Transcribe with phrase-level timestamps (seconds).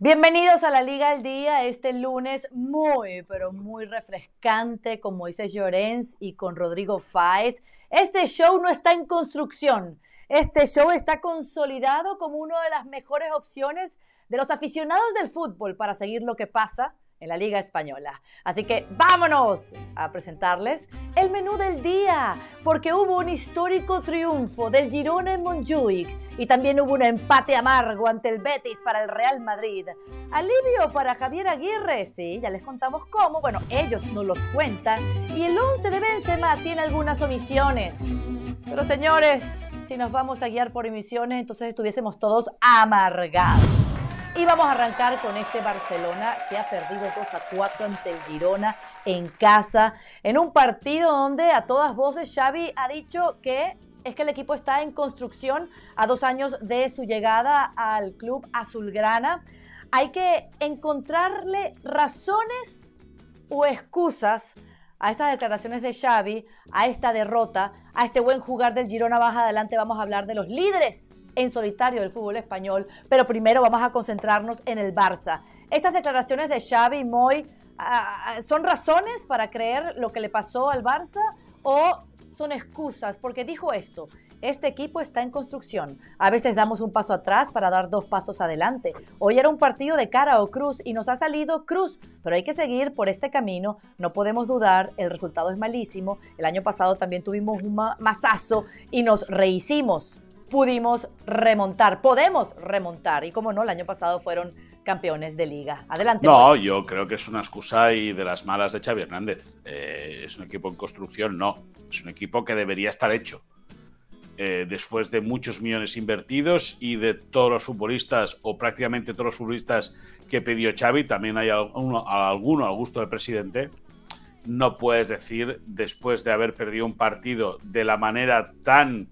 [0.00, 6.16] Bienvenidos a la Liga al Día, este lunes muy, pero muy refrescante con Moisés Llorens
[6.20, 7.64] y con Rodrigo Fáez.
[7.90, 13.32] Este show no está en construcción, este show está consolidado como una de las mejores
[13.34, 13.98] opciones
[14.28, 18.22] de los aficionados del fútbol para seguir lo que pasa en la Liga Española.
[18.44, 24.92] Así que vámonos a presentarles el menú del día, porque hubo un histórico triunfo del
[24.92, 29.40] Girona en Montjuic y también hubo un empate amargo ante el Betis para el Real
[29.40, 29.86] Madrid.
[30.30, 35.00] Alivio para Javier Aguirre, sí, ya les contamos cómo, bueno, ellos nos los cuentan
[35.36, 37.98] y el 11 de Benzema tiene algunas omisiones.
[38.64, 39.42] Pero señores,
[39.88, 43.64] si nos vamos a guiar por emisiones, entonces estuviésemos todos amargados.
[44.36, 48.22] Y vamos a arrancar con este Barcelona que ha perdido 2 a 4 ante el
[48.22, 53.76] Girona en casa, en un partido donde a todas voces Xavi ha dicho que
[54.08, 58.46] es que el equipo está en construcción a dos años de su llegada al club
[58.52, 59.44] azulgrana.
[59.90, 62.92] Hay que encontrarle razones
[63.48, 64.54] o excusas
[64.98, 69.18] a estas declaraciones de Xavi, a esta derrota, a este buen jugar del Girona.
[69.18, 73.62] Más adelante vamos a hablar de los líderes en solitario del fútbol español, pero primero
[73.62, 75.42] vamos a concentrarnos en el Barça.
[75.70, 77.46] Estas declaraciones de Xavi y Moy
[77.78, 81.20] ah, ah, son razones para creer lo que le pasó al Barça
[81.62, 82.02] o
[82.36, 84.08] son excusas, porque dijo esto.
[84.40, 85.98] Este equipo está en construcción.
[86.18, 88.92] A veces damos un paso atrás para dar dos pasos adelante.
[89.18, 92.44] Hoy era un partido de cara o cruz y nos ha salido cruz, pero hay
[92.44, 93.78] que seguir por este camino.
[93.98, 96.18] No podemos dudar, el resultado es malísimo.
[96.36, 103.24] El año pasado también tuvimos un masazo y nos rehicimos pudimos remontar, podemos remontar.
[103.24, 104.54] Y como no, el año pasado fueron
[104.88, 105.84] campeones de liga.
[105.90, 106.26] Adelante.
[106.26, 109.44] No, yo creo que es una excusa y de las malas de Xavi Hernández.
[109.66, 111.62] Eh, es un equipo en construcción, no.
[111.90, 113.42] Es un equipo que debería estar hecho.
[114.38, 119.34] Eh, después de muchos millones invertidos y de todos los futbolistas, o prácticamente todos los
[119.34, 119.94] futbolistas
[120.30, 123.68] que pidió Xavi, también hay alguno, alguno al gusto del presidente.
[124.46, 129.08] No puedes decir, después de haber perdido un partido de la manera tan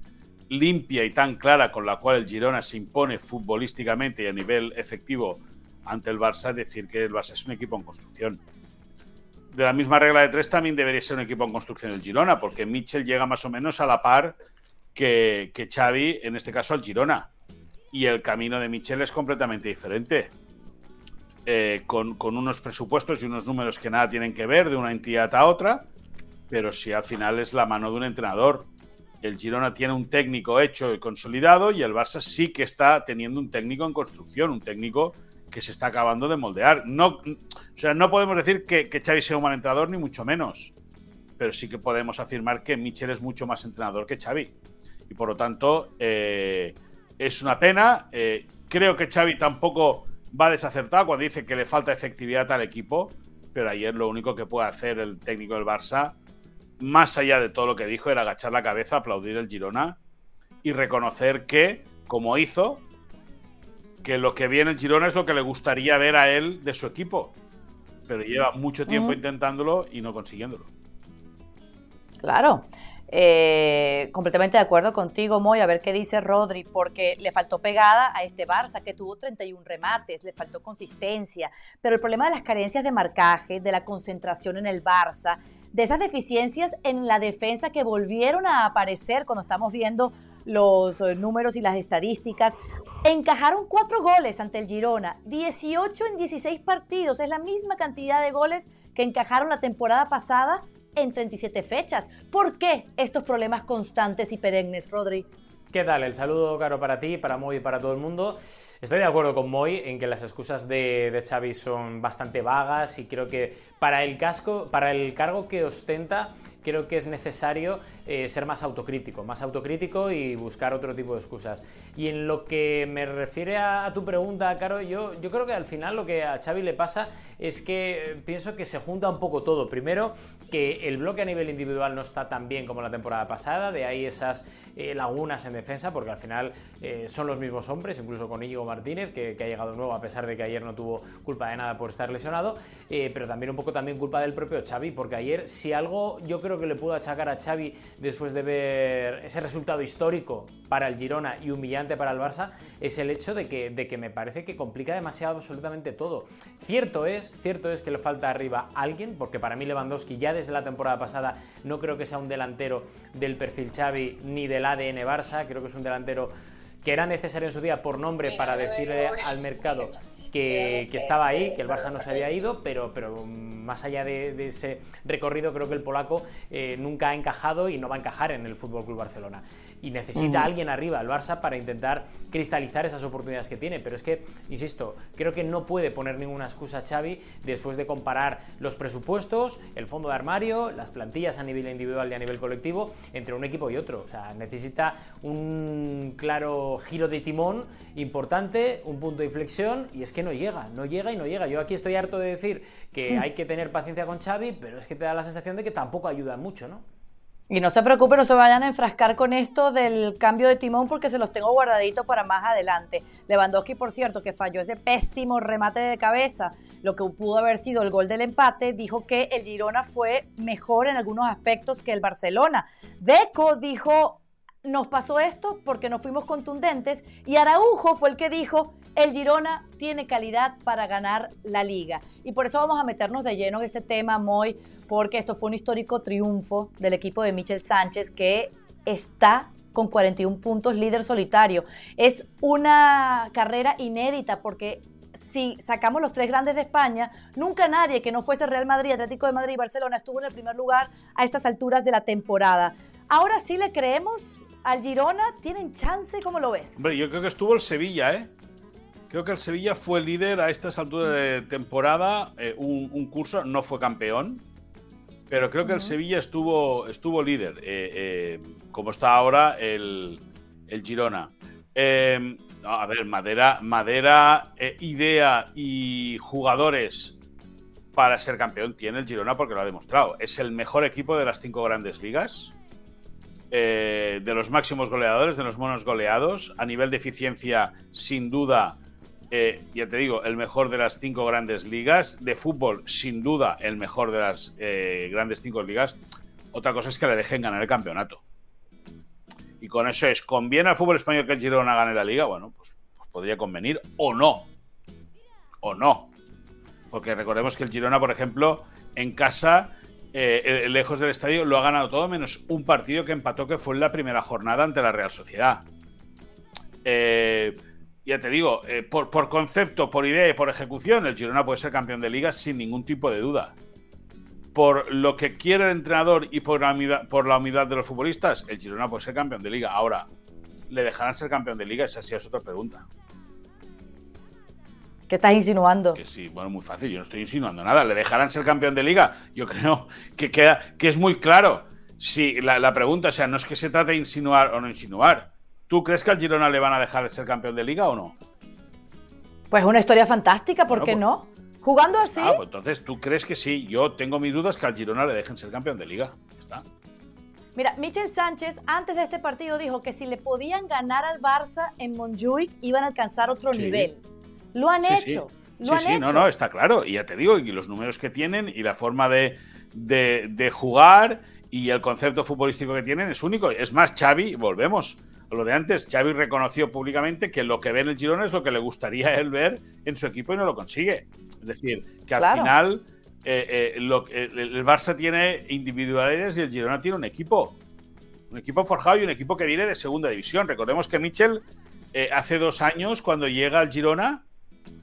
[0.49, 4.73] limpia y tan clara con la cual el Girona se impone futbolísticamente y a nivel
[4.77, 5.39] efectivo
[5.87, 8.41] ante el Barça, decir que el Barça es un equipo en construcción.
[9.55, 12.39] De la misma regla de tres también debería ser un equipo en construcción el Girona,
[12.39, 14.37] porque Mitchell llega más o menos a la par
[14.93, 17.31] que, que Xavi, en este caso al Girona.
[17.93, 20.31] Y el camino de Mitchell es completamente diferente.
[21.47, 24.91] Eh, con, con, unos presupuestos y unos números que nada tienen que ver de una
[24.91, 25.85] entidad a otra,
[26.51, 28.67] pero sí al final es la mano de un entrenador
[29.23, 33.41] el Girona tiene un técnico hecho y consolidado y el Barça sí que está teniendo
[33.41, 35.15] un técnico en construcción, un técnico
[35.57, 36.83] que se está acabando de moldear.
[36.85, 37.23] No, o
[37.75, 40.75] sea, no podemos decir que, que Xavi sea un mal entrenador, ni mucho menos.
[41.39, 44.53] Pero sí que podemos afirmar que Michel es mucho más entrenador que Xavi.
[45.09, 46.75] Y por lo tanto, eh,
[47.19, 48.11] es una pena.
[48.13, 50.05] Eh, creo que Xavi tampoco
[50.39, 53.11] va desacertado cuando dice que le falta efectividad al equipo.
[53.55, 56.17] Pero ayer lo único que puede hacer el técnico del Barça
[56.81, 59.97] más allá de todo lo que dijo, era agachar la cabeza, aplaudir el Girona
[60.63, 62.79] y reconocer que, como hizo,
[64.07, 66.75] que lo que viene el Girona es lo que le gustaría ver a él de
[66.75, 67.33] su equipo.
[68.07, 70.65] Pero lleva mucho tiempo intentándolo y no consiguiéndolo.
[72.21, 72.67] Claro.
[73.09, 78.13] Eh, completamente de acuerdo contigo, Moy, a ver qué dice Rodri, porque le faltó pegada
[78.15, 81.51] a este Barça que tuvo 31 remates, le faltó consistencia,
[81.81, 85.39] pero el problema de las carencias de marcaje, de la concentración en el Barça,
[85.73, 90.13] de esas deficiencias en la defensa que volvieron a aparecer cuando estamos viendo
[90.47, 92.55] los eh, números y las estadísticas.
[93.05, 98.31] Encajaron cuatro goles ante el Girona, 18 en 16 partidos, es la misma cantidad de
[98.31, 100.63] goles que encajaron la temporada pasada
[100.95, 102.09] en 37 fechas.
[102.31, 105.27] ¿Por qué estos problemas constantes y perennes, Rodri?
[105.71, 106.05] ¿Qué tal?
[106.05, 108.39] El saludo, Caro, para ti, para Moy y para todo el mundo.
[108.81, 112.99] Estoy de acuerdo con Moy en que las excusas de, de, Xavi son bastante vagas
[112.99, 116.33] y creo que para el casco, para el cargo que ostenta,
[116.67, 117.79] creo que es necesario
[118.09, 121.63] eh, ser más autocrítico, más autocrítico y buscar otro tipo de excusas.
[121.97, 125.65] Y en lo que me refiere a, tu pregunta, Caro, yo, yo creo que al
[125.65, 127.09] final lo que a Xavi le pasa
[127.39, 129.69] es que eh, pienso que se junta un poco todo.
[129.69, 130.15] Primero,
[130.51, 133.85] que el bloque a nivel individual no está tan bien como la temporada pasada, de
[133.85, 134.45] ahí esas
[134.77, 136.53] eh, lagunas en defensa, porque al final
[137.07, 140.37] son los mismos hombres, incluso con Íñigo Martínez, que, ha llegado nuevo a pesar de
[140.37, 142.57] que ayer no tuvo culpa de nada por estar lesionado,
[142.89, 146.56] pero también un poco también culpa del propio Xavi, porque ayer si algo yo creo
[146.59, 151.39] que le pudo achacar a Xavi después de ver ese resultado histórico para el Girona
[151.43, 152.51] y humillante para el Barça,
[152.81, 156.27] es el hecho de que, de que me parece que complica demasiado absolutamente todo.
[156.61, 160.53] Cierto es, cierto es que le falta arriba alguien, porque para mí Lewandowski ya desde
[160.53, 164.99] la temporada pasada no creo que sea un delantero del perfil Xavi ni del ADN
[165.07, 166.31] Barça, creo que es un delantero
[166.85, 169.91] que era necesario en su día por nombre para decirle al mercado
[170.31, 174.47] que, estaba ahí, que el Barça no se había ido, pero, pero más allá de,
[174.47, 178.33] ese recorrido, creo que el polaco eh, nunca ha encajado y no va a encajar
[178.33, 179.43] en el Fútbol Club Barcelona.
[179.83, 183.79] Y necesita alguien arriba, el Barça, para intentar cristalizar esas oportunidades que tiene.
[183.79, 188.41] Pero es que, insisto, creo que no puede poner ninguna excusa Xavi después de comparar
[188.59, 192.93] los presupuestos, el fondo de armario, las plantillas a nivel individual y a nivel colectivo
[193.13, 194.03] entre un equipo y otro.
[194.03, 197.65] O sea, necesita un claro giro de timón
[197.95, 201.47] importante, un punto de inflexión, y es que no llega, no llega y no llega.
[201.47, 204.87] Yo aquí estoy harto de decir que hay que tener paciencia con Xavi, pero es
[204.87, 206.81] que te da la sensación de que tampoco ayuda mucho, ¿no?
[207.49, 210.89] Y no se preocupen, no se vayan a enfrascar con esto del cambio de timón
[210.89, 213.05] porque se los tengo guardaditos para más adelante.
[213.29, 217.83] Lewandowski, por cierto, que falló ese pésimo remate de cabeza, lo que pudo haber sido
[217.83, 222.01] el gol del empate, dijo que el Girona fue mejor en algunos aspectos que el
[222.01, 222.67] Barcelona.
[222.99, 224.23] Deco dijo,
[224.67, 229.67] nos pasó esto porque no fuimos contundentes y Araujo fue el que dijo, el Girona
[229.79, 232.01] tiene calidad para ganar la liga.
[232.25, 234.57] Y por eso vamos a meternos de lleno en este tema, Moy,
[234.89, 238.51] porque esto fue un histórico triunfo del equipo de Michel Sánchez que
[238.85, 241.65] está con 41 puntos líder solitario.
[241.99, 244.81] Es una carrera inédita porque
[245.37, 249.27] si sacamos los tres grandes de España, nunca nadie que no fuese Real Madrid, Atlético
[249.27, 252.75] de Madrid y Barcelona estuvo en el primer lugar a estas alturas de la temporada.
[253.11, 256.21] Ahora sí le creemos al Girona, ¿tienen chance?
[256.23, 256.77] ¿Cómo lo ves?
[256.77, 258.31] Hombre, yo creo que estuvo el Sevilla, ¿eh?
[259.11, 263.63] Creo que el Sevilla fue líder a estas alturas de temporada, eh, un, curso, no
[263.63, 264.41] fue campeón,
[265.29, 268.41] pero creo que el Sevilla estuvo, estuvo líder, eh, eh,
[268.73, 270.19] como está ahora el,
[270.83, 271.31] Girona.
[272.67, 277.17] A ver, Madera, Madera idea y jugadores
[277.95, 280.17] para ser campeón tiene el Girona porque lo ha demostrado.
[280.19, 282.53] Es el mejor equipo de las cinco grandes ligas.
[283.51, 286.55] de los máximos goleadores, de los monos goleados.
[286.59, 288.79] A nivel de eficiencia, sin duda,
[289.31, 292.19] eh, ya te digo, el mejor de las cinco grandes ligas.
[292.25, 295.97] De fútbol, sin duda, el mejor de las eh, grandes cinco ligas.
[296.53, 298.26] Otra cosa es que le dejen ganar el campeonato.
[299.61, 302.25] Y con eso es, ¿conviene al fútbol español que el Girona gane la liga?
[302.25, 304.47] Bueno, pues, pues podría convenir o no.
[305.61, 306.11] O no.
[306.91, 308.65] Porque recordemos que el Girona, por ejemplo,
[308.95, 309.77] en casa,
[310.13, 313.75] eh, lejos del estadio, lo ha ganado todo menos un partido que empató que fue
[313.75, 315.65] en la primera jornada ante la Real Sociedad.
[316.85, 317.57] Eh,
[318.07, 321.73] ya te digo, eh, por, concepto, por idea y por ejecución, el Girona puede ser
[321.73, 323.57] campeón de liga sin ningún tipo de duda.
[324.57, 327.85] Por lo que quiere el entrenador y por la, humildad, por la humildad de los
[327.85, 329.71] futbolistas, el Girona puede ser campeón de liga.
[329.71, 330.07] Ahora,
[330.71, 331.85] ¿le dejarán ser campeón de liga?
[331.85, 332.87] Esa sí es otra pregunta.
[335.07, 335.93] ¿Qué estás insinuando?
[335.93, 337.85] Que sí, bueno, muy fácil, yo no estoy insinuando nada.
[337.85, 339.19] ¿Le dejarán ser campeón de liga?
[339.35, 341.67] Yo creo que, queda, que es muy claro.
[341.99, 344.71] Si la, la pregunta, o sea, no es que se trate de insinuar o no
[344.71, 345.35] insinuar
[345.69, 347.97] ¿Tú crees que al Girona le van a dejar de ser campeón de liga o
[347.97, 348.17] no?
[349.51, 351.36] Pues una historia fantástica, ¿por qué pues- no?
[351.67, 352.21] Jugando así.
[352.23, 353.67] Ah, pues entonces tú crees que sí.
[353.67, 356.15] Yo tengo mis dudas que al Girona le dejen ser campeón de liga.
[356.39, 356.63] Está.
[357.57, 361.73] Mira, Michel Sánchez antes de este partido dijo que si le podían ganar al Barça
[361.79, 363.99] en Montjuic iban a alcanzar otro nivel.
[364.55, 365.27] Lo han hecho.
[365.29, 365.59] Sí.
[365.59, 366.85] Lo no, no, está claro.
[366.85, 369.37] Y ya te digo, y los números que tienen y la forma de,
[369.75, 373.51] de jugar y el concepto futbolístico que tienen es único.
[373.51, 374.99] Es más, Xavi, volvemos
[375.31, 378.43] lo de antes, Xavi reconoció públicamente que lo que ve en el Girona es lo
[378.43, 381.07] que le gustaría él ver en su equipo y no lo consigue.
[381.41, 382.83] Es decir, que al final
[383.25, 387.57] eh, eh, lo, el, Barça tiene individualidades y el Girona tiene un equipo.
[388.31, 390.47] Un equipo forjado y un equipo que viene de segunda división.
[390.47, 391.43] Recordemos que Michel
[391.93, 394.25] eh, hace dos años, cuando llega al Girona,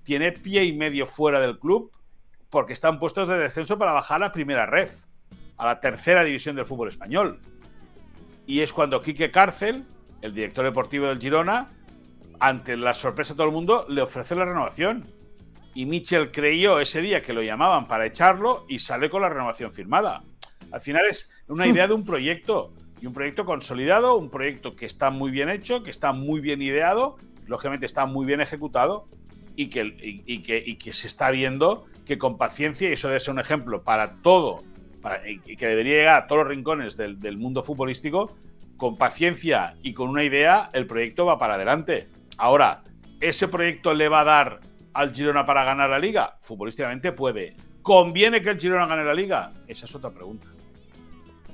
[0.03, 1.91] tiene pie y medio fuera del club
[2.49, 4.89] porque están puestos de descenso para bajar a la primera red,
[5.57, 7.39] a la tercera división del fútbol español.
[8.45, 9.85] Y es cuando Quique Cárcel
[10.23, 11.69] el director deportivo del Girona,
[12.39, 15.05] ante la sorpresa de todo el mundo, le ofrece la renovación.
[15.75, 19.73] Y Mitchell creyó ese día que lo llamaban para echarlo y sale con la renovación
[19.73, 20.23] firmada.
[20.71, 24.85] Al final es una idea de un proyecto y un proyecto consolidado, un proyecto que
[24.85, 29.09] está muy bien hecho, que está muy bien ideado, lógicamente está muy bien ejecutado
[29.57, 34.21] y que, se está viendo que con paciencia, y eso debe ser un ejemplo para
[34.21, 34.63] todo,
[35.01, 38.33] para, y que debería llegar a todos los rincones del mundo futbolístico,
[38.77, 42.07] con paciencia y con una idea, el proyecto va para adelante.
[42.37, 42.83] Ahora,
[43.19, 44.59] ¿ese proyecto le va a dar
[44.93, 46.37] al Girona para ganar la liga?
[46.41, 47.55] Futbolísticamente puede.
[47.81, 49.51] ¿Conviene que el Girona gane la liga?
[49.67, 50.47] Esa es otra pregunta.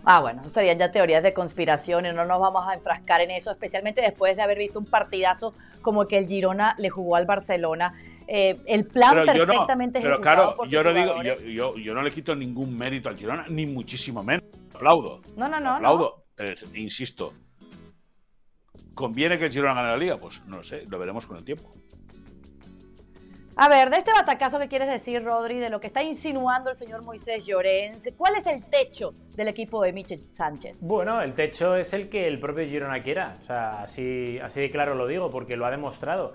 [0.06, 3.32] Ah, bueno, eso serían ya teorías de conspiración y no nos vamos a enfrascar en
[3.32, 7.26] eso, especialmente después de haber visto un partidazo como que el Girona le jugó al
[7.26, 7.94] Barcelona.
[8.28, 12.78] Eh, el plan perfectamente Pero claro, yo no digo, yo, yo, no le quito ningún
[12.78, 14.44] mérito al Girona, ni muchísimo menos.
[14.74, 15.22] Aplaudo.
[15.36, 15.76] No, no, no.
[15.76, 16.29] Aplaudo
[16.76, 17.34] insisto,
[18.94, 20.18] ¿conviene que el Girona gane la liga?
[20.18, 21.74] Pues no lo sé, lo veremos con el tiempo.
[23.62, 26.78] A ver, de este batacazo que quieres decir, Rodri, de lo que está insinuando el
[26.78, 30.80] señor Moisés Llorens, ¿cuál es el techo del equipo de Michel Sánchez?
[30.84, 33.36] Bueno, el techo es el que el propio Girona quiera.
[33.42, 36.34] O sea, así, así de claro lo digo, porque lo ha demostrado.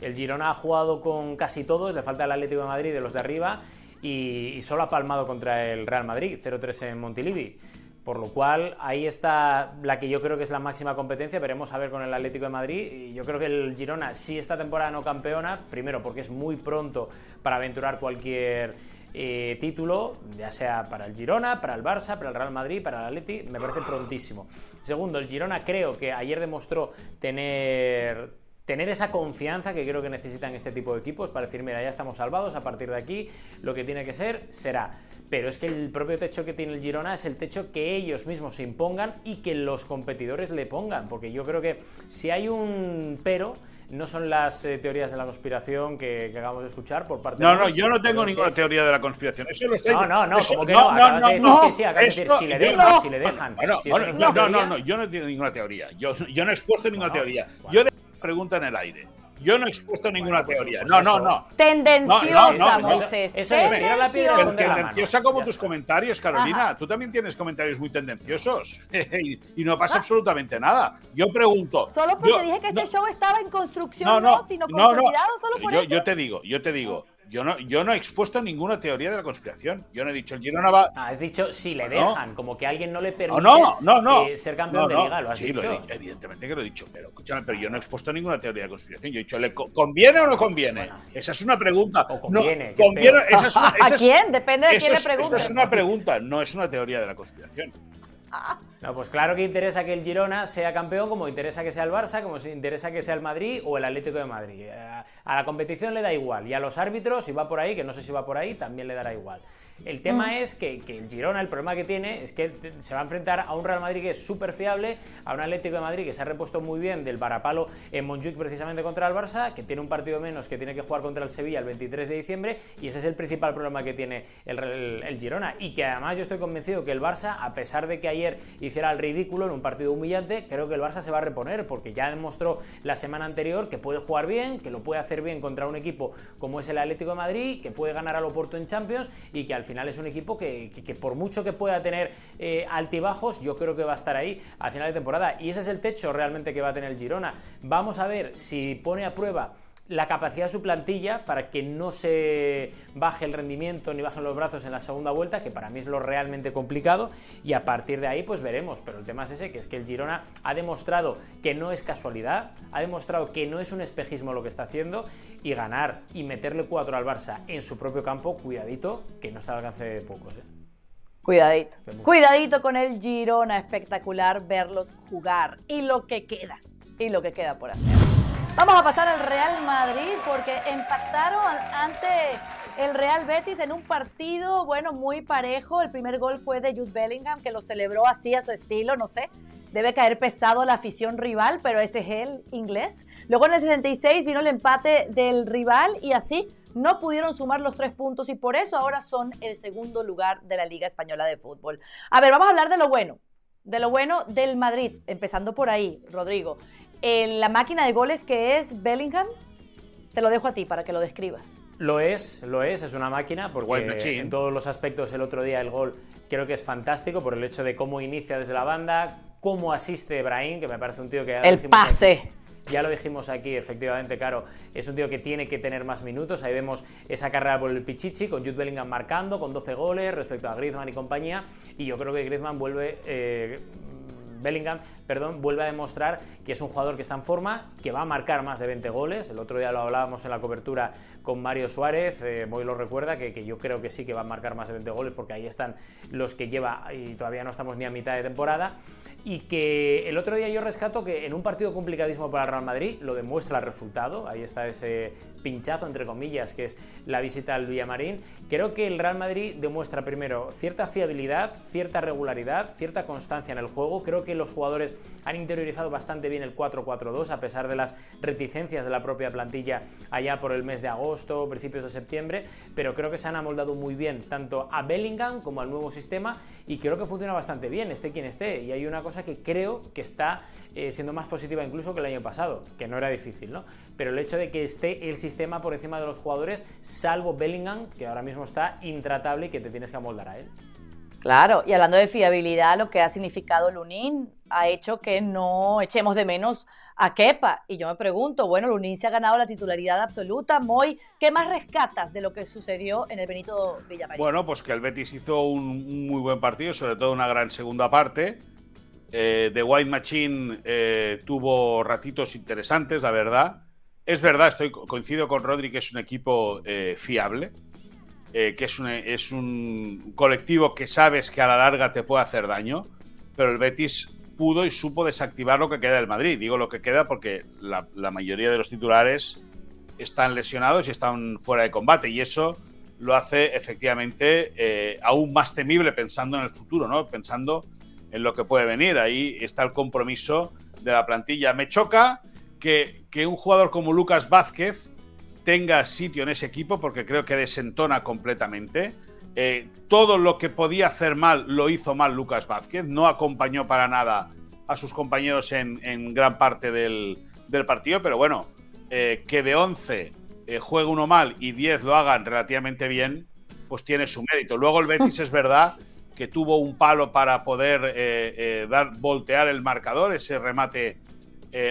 [0.00, 3.12] El Girona ha jugado con casi todos, le falta el Atlético de Madrid de los
[3.12, 3.60] de arriba
[4.00, 7.58] y, y solo ha palmado contra el Real Madrid, 0-3 en Montilivi.
[8.04, 11.38] Por lo cual, ahí está la que yo creo que es la máxima competencia.
[11.38, 12.92] Veremos a ver con el Atlético de Madrid.
[12.92, 16.56] Y yo creo que el Girona, si esta temporada no campeona, primero porque es muy
[16.56, 17.08] pronto
[17.42, 18.74] para aventurar cualquier
[19.14, 23.00] eh, título, ya sea para el Girona, para el Barça, para el Real Madrid, para
[23.00, 24.46] el Atleti, me parece prontísimo.
[24.82, 30.54] Segundo, el Girona creo que ayer demostró tener tener esa confianza que creo que necesitan
[30.54, 33.28] este tipo de equipos para decir, mira, ya estamos salvados, a partir de aquí
[33.62, 34.94] lo que tiene que ser será.
[35.28, 38.26] Pero es que el propio techo que tiene el Girona es el techo que ellos
[38.26, 42.48] mismos se impongan y que los competidores le pongan, porque yo creo que si hay
[42.48, 43.54] un pero,
[43.92, 47.50] no son las eh, teorías de la conspiración que, acabamos de escuchar por parte no,
[47.50, 47.56] de...
[47.56, 49.46] No, no, yo no tengo ninguna teoría de la conspiración.
[49.50, 49.92] Eso lo estoy...
[49.92, 52.24] No, no, no, eso, como que no, no, no, de no, que sí, acabas de
[52.24, 53.56] decir si le dejan, si le dejan.
[53.56, 55.90] Bueno, Si bueno, no, no, no, no, yo no tengo ninguna teoría.
[55.98, 57.46] Yo, yo no he expuesto ninguna teoría.
[57.62, 57.72] bueno.
[57.72, 57.91] Yo
[58.22, 59.08] pregunta en el aire.
[59.40, 60.80] Yo no he expuesto ninguna pues, teoría.
[60.82, 61.48] pues no, no, no.
[61.56, 63.32] Tendenciosa, No, no, no, Moisés.
[63.34, 66.64] eso es, la piedra la tendenciosa como tus comentarios, Carolina.
[66.66, 66.76] Ajá.
[66.76, 68.80] Tú también tienes comentarios muy tendenciosos.
[68.92, 71.00] y, y no pasa absolutamente nada.
[71.12, 71.88] Yo pregunto.
[71.92, 74.76] Solo porque yo- dije que este show estaba en construcción, no, no, no, sino no,
[74.76, 74.84] no.
[74.84, 75.90] consolidado, solo por yo, eso.
[75.90, 77.06] yo te digo, yo te digo.
[77.28, 79.86] Yo no, yo no he expuesto ninguna teoría de la conspiración.
[79.92, 80.90] Yo no he dicho el Girona va.
[80.94, 82.10] Ah, has dicho si le No.
[82.10, 84.26] dejan, como que alguien no le No, permite no, no, no.
[84.26, 85.04] eh, ser campeón No, de no.
[85.04, 85.62] liga, lo has sí, dicho.
[85.62, 88.12] Lo he dicho, evidentemente que lo he dicho, pero escúchame, pero yo no he expuesto
[88.12, 89.12] ninguna teoría de conspiración.
[89.12, 90.80] Yo he dicho, ¿le co- conviene o no conviene?
[90.86, 90.96] Bueno.
[91.14, 92.06] esa es una pregunta.
[92.10, 93.32] O conviene, No, qué conviene peor.
[93.32, 94.32] esa es una- ¿A esa es- quién?
[94.32, 95.36] Depende de quién le pregunte.
[95.36, 97.72] Esa es una pregunta, no es una teoría de la conspiración.
[98.82, 101.92] No, pues claro que interesa que el Girona sea campeón, como interesa que sea el
[101.92, 104.66] Barça, como interesa que sea el Madrid o el Atlético de Madrid.
[104.66, 106.48] Eh, A la competición le da igual.
[106.48, 108.54] Y a los árbitros, si va por ahí, que no sé si va por ahí,
[108.54, 109.40] también le dará igual.
[109.84, 113.00] El tema es que, que el Girona, el problema que tiene es que se va
[113.00, 116.04] a enfrentar a un Real Madrid que es súper fiable, a un Atlético de Madrid
[116.04, 119.62] que se ha repuesto muy bien del varapalo en Montjuic precisamente contra el Barça, que
[119.62, 122.58] tiene un partido menos, que tiene que jugar contra el Sevilla el 23 de diciembre,
[122.80, 125.54] y ese es el principal problema que tiene el, el- el Girona.
[125.58, 128.92] Y que además yo estoy convencido que el Barça, a pesar de que ayer hiciera
[128.92, 131.92] el ridículo en un partido humillante, creo que el Barça se va a reponer, porque
[131.92, 135.66] ya demostró la semana anterior que puede jugar bien, que lo puede hacer bien contra
[135.66, 139.10] un equipo como es el Atlético de Madrid, que puede ganar al Oporto en Champions
[139.32, 142.66] y que al final es un equipo que, que- por mucho que pueda tener eh,
[142.70, 145.36] altibajos, yo creo que va a estar ahí a final de temporada.
[145.40, 147.34] Y ese es el techo realmente que va a tener Girona.
[147.62, 149.52] Vamos a ver si pone a prueba
[149.92, 154.34] la capacidad de su plantilla para que no se baje el rendimiento ni bajen los
[154.34, 157.10] brazos en la segunda vuelta, que para mí es lo realmente complicado,
[157.44, 159.76] y a partir de ahí pues veremos, pero el tema es ese, que es que
[159.76, 164.32] el Girona ha demostrado que no es casualidad, ha demostrado que no es un espejismo
[164.32, 165.04] lo que está haciendo,
[165.42, 169.52] y ganar y meterle cuatro al Barça en su propio campo, cuidadito, que no está
[169.52, 170.34] al alcance de pocos.
[170.36, 170.42] ¿eh?
[171.22, 171.76] Cuidadito.
[172.02, 175.58] Cuidadito con el Girona, espectacular verlos jugar.
[175.68, 176.60] Y lo que queda,
[176.98, 178.21] y lo que queda por hacer.
[178.54, 182.06] Vamos a pasar al Real Madrid porque empataron ante
[182.76, 185.80] el Real Betis en un partido, bueno, muy parejo.
[185.80, 189.06] El primer gol fue de Jude Bellingham, que lo celebró así a su estilo, no
[189.06, 189.30] sé.
[189.72, 193.06] Debe caer pesado la afición rival, pero ese es el inglés.
[193.26, 197.74] Luego en el 66 vino el empate del rival y así no pudieron sumar los
[197.74, 201.38] tres puntos y por eso ahora son el segundo lugar de la Liga Española de
[201.38, 201.80] Fútbol.
[202.10, 203.18] A ver, vamos a hablar de lo bueno,
[203.64, 206.58] de lo bueno del Madrid, empezando por ahí, Rodrigo.
[207.02, 209.26] Eh, la máquina de goles que es Bellingham,
[210.14, 211.46] te lo dejo a ti para que lo describas.
[211.78, 214.18] Lo es, lo es, es una máquina White porque machine.
[214.18, 215.96] en todos los aspectos el otro día el gol
[216.28, 220.22] creo que es fantástico por el hecho de cómo inicia desde la banda, cómo asiste
[220.22, 221.32] Brahim, que me parece un tío que...
[221.32, 221.88] ya lo El dijimos aquí.
[221.90, 222.22] pase.
[222.70, 226.44] Ya lo dijimos aquí, efectivamente, claro, es un tío que tiene que tener más minutos.
[226.44, 230.48] Ahí vemos esa carrera por el Pichichi, con Jude Bellingham marcando, con 12 goles respecto
[230.48, 231.42] a Griezmann y compañía.
[231.76, 233.58] Y yo creo que Griezmann vuelve, eh,
[234.42, 238.02] Bellingham, perdón, vuelve a demostrar que es un jugador que está en forma, que va
[238.02, 239.30] a marcar más de 20 goles.
[239.30, 243.32] El otro día lo hablábamos en la cobertura con Mario Suárez, eh, lo recuerda, que,
[243.32, 245.46] que yo creo que sí que va a marcar más de 20 goles, porque ahí
[245.46, 245.76] están
[246.10, 248.76] los que lleva y todavía no estamos ni a mitad de temporada.
[249.24, 252.64] Y que el otro día yo rescato que en un partido complicadísimo para el Real
[252.64, 254.26] Madrid lo demuestra el resultado.
[254.26, 255.12] Ahí está ese
[255.44, 258.20] pinchazo, entre comillas, que es la visita al Villamarín.
[258.50, 263.66] Creo que el Real Madrid demuestra primero cierta fiabilidad, cierta regularidad, cierta constancia en el
[263.66, 264.02] juego.
[264.02, 264.96] Creo que que los jugadores
[265.26, 269.82] han interiorizado bastante bien el 4-4-2 a pesar de las reticencias de la propia plantilla
[270.10, 273.74] allá por el mes de agosto, principios de septiembre, pero creo que se han amoldado
[273.74, 277.90] muy bien tanto a Bellingham como al nuevo sistema y creo que funciona bastante bien,
[277.90, 278.62] esté quien esté.
[278.62, 280.40] Y hay una cosa que creo que está
[280.74, 283.64] eh, siendo más positiva incluso que el año pasado, que no era difícil, ¿no?
[283.98, 287.90] Pero el hecho de que esté el sistema por encima de los jugadores, salvo Bellingham,
[287.98, 290.46] que ahora mismo está intratable y que te tienes que amoldar a él.
[291.22, 296.16] Claro, y hablando de fiabilidad, lo que ha significado Lunin ha hecho que no echemos
[296.16, 297.62] de menos a Kepa.
[297.68, 300.58] Y yo me pregunto, bueno, Lunin se ha ganado la titularidad absoluta.
[300.58, 304.20] Moy, ¿qué más rescatas de lo que sucedió en el Benito Villamarín?
[304.20, 307.88] Bueno, pues que el Betis hizo un, muy buen partido, sobre todo una gran segunda
[307.88, 308.42] parte.
[309.12, 313.62] Eh, The White Machine eh, tuvo ratitos interesantes, la verdad.
[314.04, 317.52] Es verdad, estoy coincido con Rodri que es un equipo eh, fiable
[318.34, 322.22] eh, que es un, es un colectivo que sabes que a la larga te puede
[322.22, 322.86] hacer daño,
[323.36, 326.38] pero el Betis pudo y supo desactivar lo que queda del Madrid.
[326.38, 329.38] Digo lo que queda porque la, mayoría de los titulares
[329.98, 332.56] están lesionados y están fuera de combate y eso
[332.98, 337.08] lo hace efectivamente eh, aún más temible pensando en el futuro, ¿no?
[337.08, 337.66] Pensando
[338.12, 338.98] en lo que puede venir.
[338.98, 341.52] Ahí está el compromiso de la plantilla.
[341.52, 342.22] Me choca
[342.58, 344.90] que, que un jugador como Lucas Vázquez
[345.44, 348.94] tenga sitio en ese equipo porque creo que desentona completamente.
[349.34, 353.88] Eh, todo lo que podía hacer mal lo hizo mal Lucas Vázquez, no acompañó para
[353.88, 354.30] nada
[354.66, 357.18] a sus compañeros en, gran parte del,
[357.66, 358.46] partido, pero bueno,
[358.90, 360.12] eh, que de 11
[360.46, 363.26] eh, juegue uno mal y 10 lo hagan relativamente bien,
[363.68, 364.56] pues tiene su mérito.
[364.56, 365.74] Luego el Betis es verdad
[366.14, 370.98] que tuvo un palo para poder dar, voltear el marcador, ese remate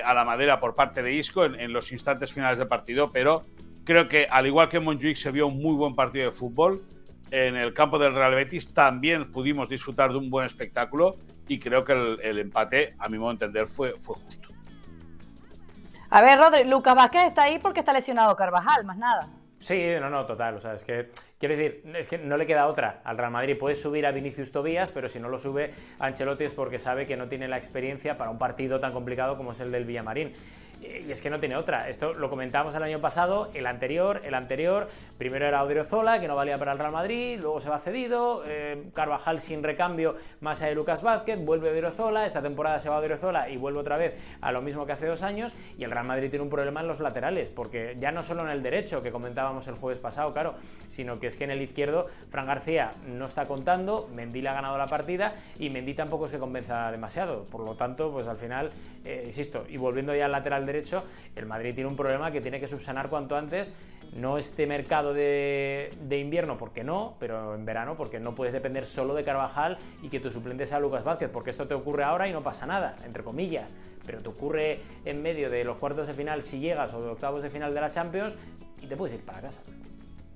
[0.05, 3.45] a la madera por parte de Isco en, en, los instantes finales del partido, pero
[3.83, 6.83] Creo que, al igual que en Montjuic se vio un muy buen partido de fútbol,
[7.31, 11.83] en el campo del Real Betis también pudimos disfrutar de un buen espectáculo y creo
[11.83, 14.49] que el, empate, a mi modo de entender, fue, fue justo.
[16.09, 19.29] A ver, Rodri, Lucas Vázquez está ahí porque está lesionado Carvajal, más nada.
[19.59, 20.55] Sí, no, no, total.
[20.55, 21.09] O sea, es que
[21.41, 23.57] quiero decir, es que no le queda otra al Real Madrid.
[23.57, 27.17] Puede subir a Vinicius Tobías, pero si no lo sube Ancelotti es porque sabe que
[27.17, 30.33] no tiene la experiencia para un partido tan complicado como es el del Villamarín.
[30.81, 31.89] Y es que no tiene otra.
[31.89, 34.87] Esto lo comentábamos el año pasado, el anterior, el anterior.
[35.17, 38.43] Primero era Odriozola, que no valía para el Real Madrid, luego se va cedido.
[38.47, 42.25] Eh, Carvajal sin recambio, más allá de Lucas Vázquez, vuelve Odriozola.
[42.25, 45.21] Esta temporada se va Odriozola y vuelve otra vez a lo mismo que hace dos
[45.21, 45.53] años.
[45.77, 48.49] Y el Real Madrid tiene un problema en los laterales, porque ya no solo en
[48.49, 50.55] el derecho, que comentábamos el jueves pasado, claro,
[50.87, 54.53] sino que es que en el izquierdo Fran García no está contando, Mendy le ha
[54.53, 57.45] ganado la partida y Mendy tampoco es que convenza demasiado.
[57.45, 58.69] Por lo tanto, pues al final,
[59.05, 61.03] eh, insisto, y volviendo ya al lateral derecho,
[61.35, 63.73] el Madrid tiene un problema que tiene que subsanar cuanto antes.
[64.15, 69.13] No este mercado de, invierno, porque no, pero en verano, porque no puedes depender solo
[69.13, 72.33] de Carvajal y que tu suplente sea Lucas Vázquez, porque esto te ocurre ahora y
[72.33, 73.73] no pasa nada, entre comillas,
[74.05, 77.41] pero te ocurre en medio de los cuartos de final si llegas o de octavos
[77.41, 78.35] de final de la Champions
[78.81, 79.61] y te puedes ir para casa.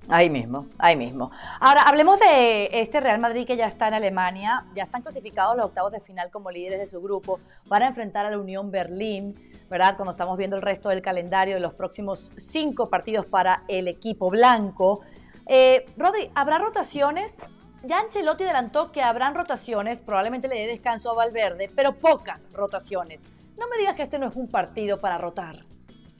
[0.08, 1.32] Ahí mismo, ahí mismo.
[1.58, 5.66] Ahora, hablemos de este Real Madrid que ya está en Alemania, ya están clasificados los
[5.66, 9.34] octavos de final como líderes de su grupo, para enfrentar a la Unión Berlín,
[9.68, 9.96] ¿verdad?
[9.96, 14.30] Cuando estamos viendo el resto del calendario de los próximos cinco partidos para el equipo
[14.30, 15.00] blanco.
[15.46, 17.44] Eh, Rodri, ¿habrá rotaciones?
[17.82, 23.24] Ya Ancelotti adelantó que habrán rotaciones, probablemente le dé descanso a Valverde, pero pocas rotaciones.
[23.58, 25.64] No me digas que este no es un partido para rotar.